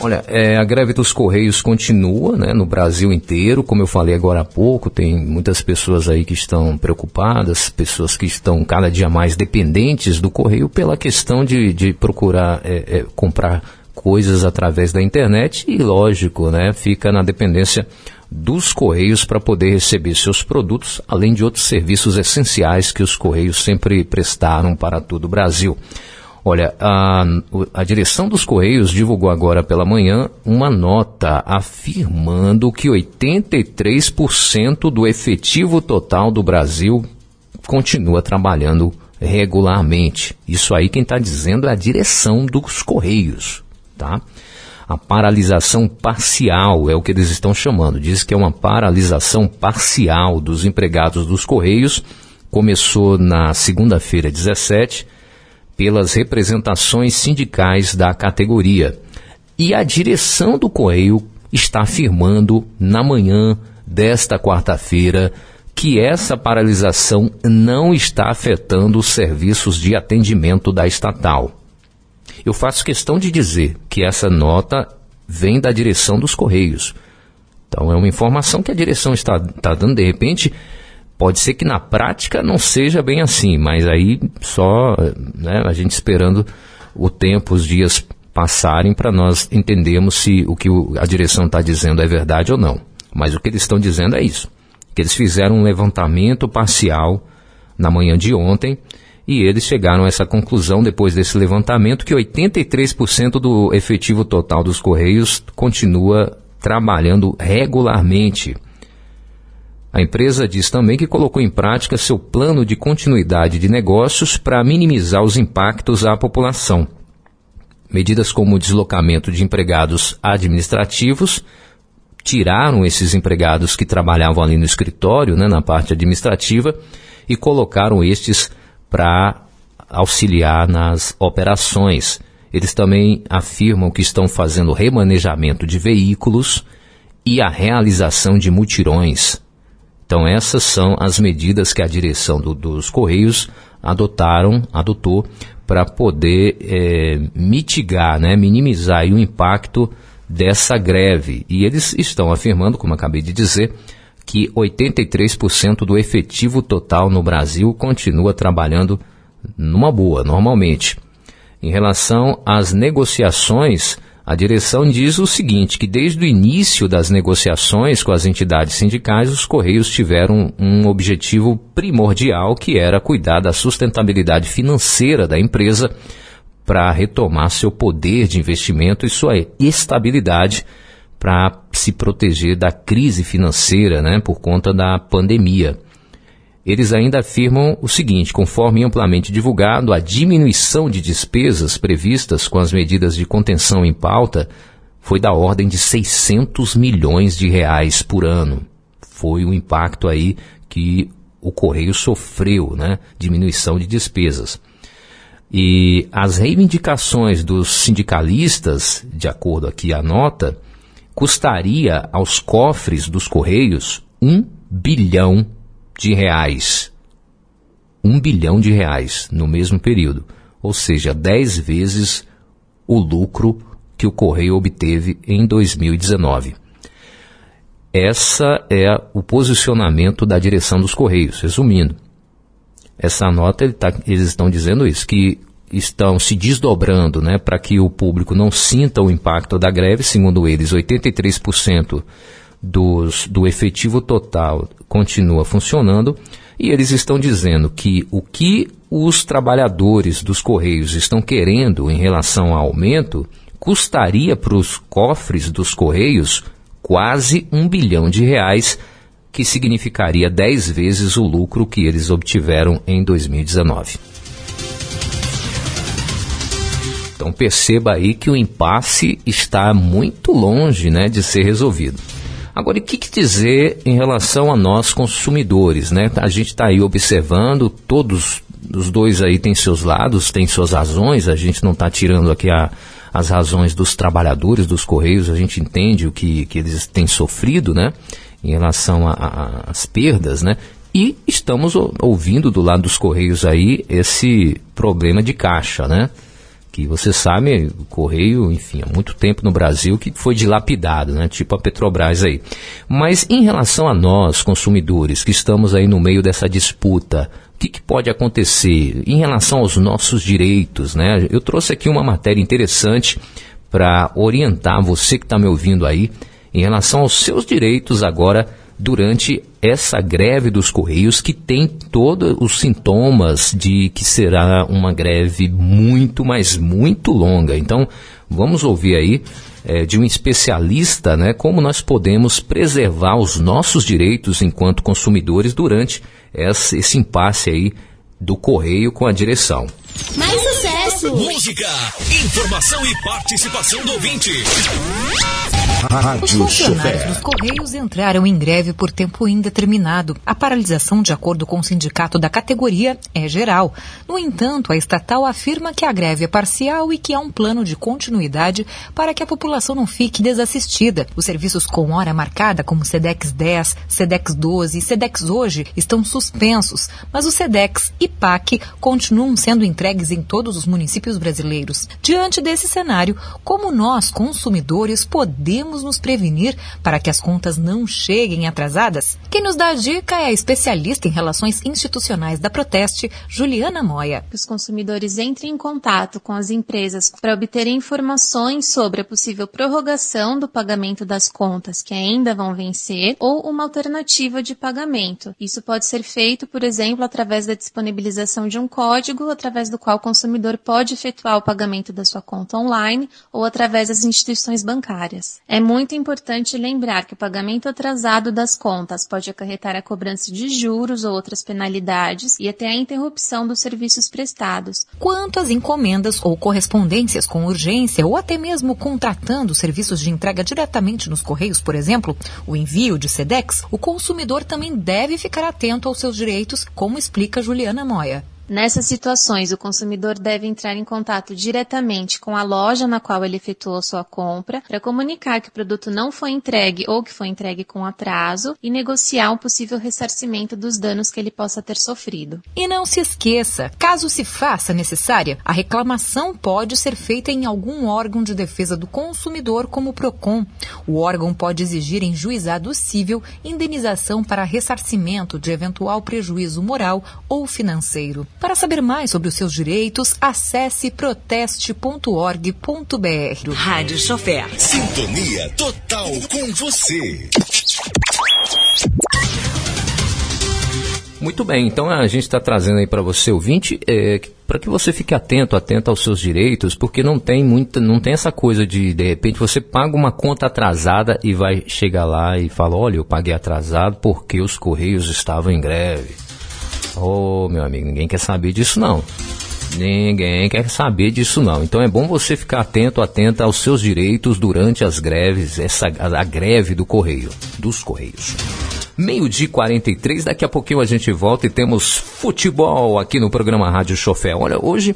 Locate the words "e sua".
179.06-179.32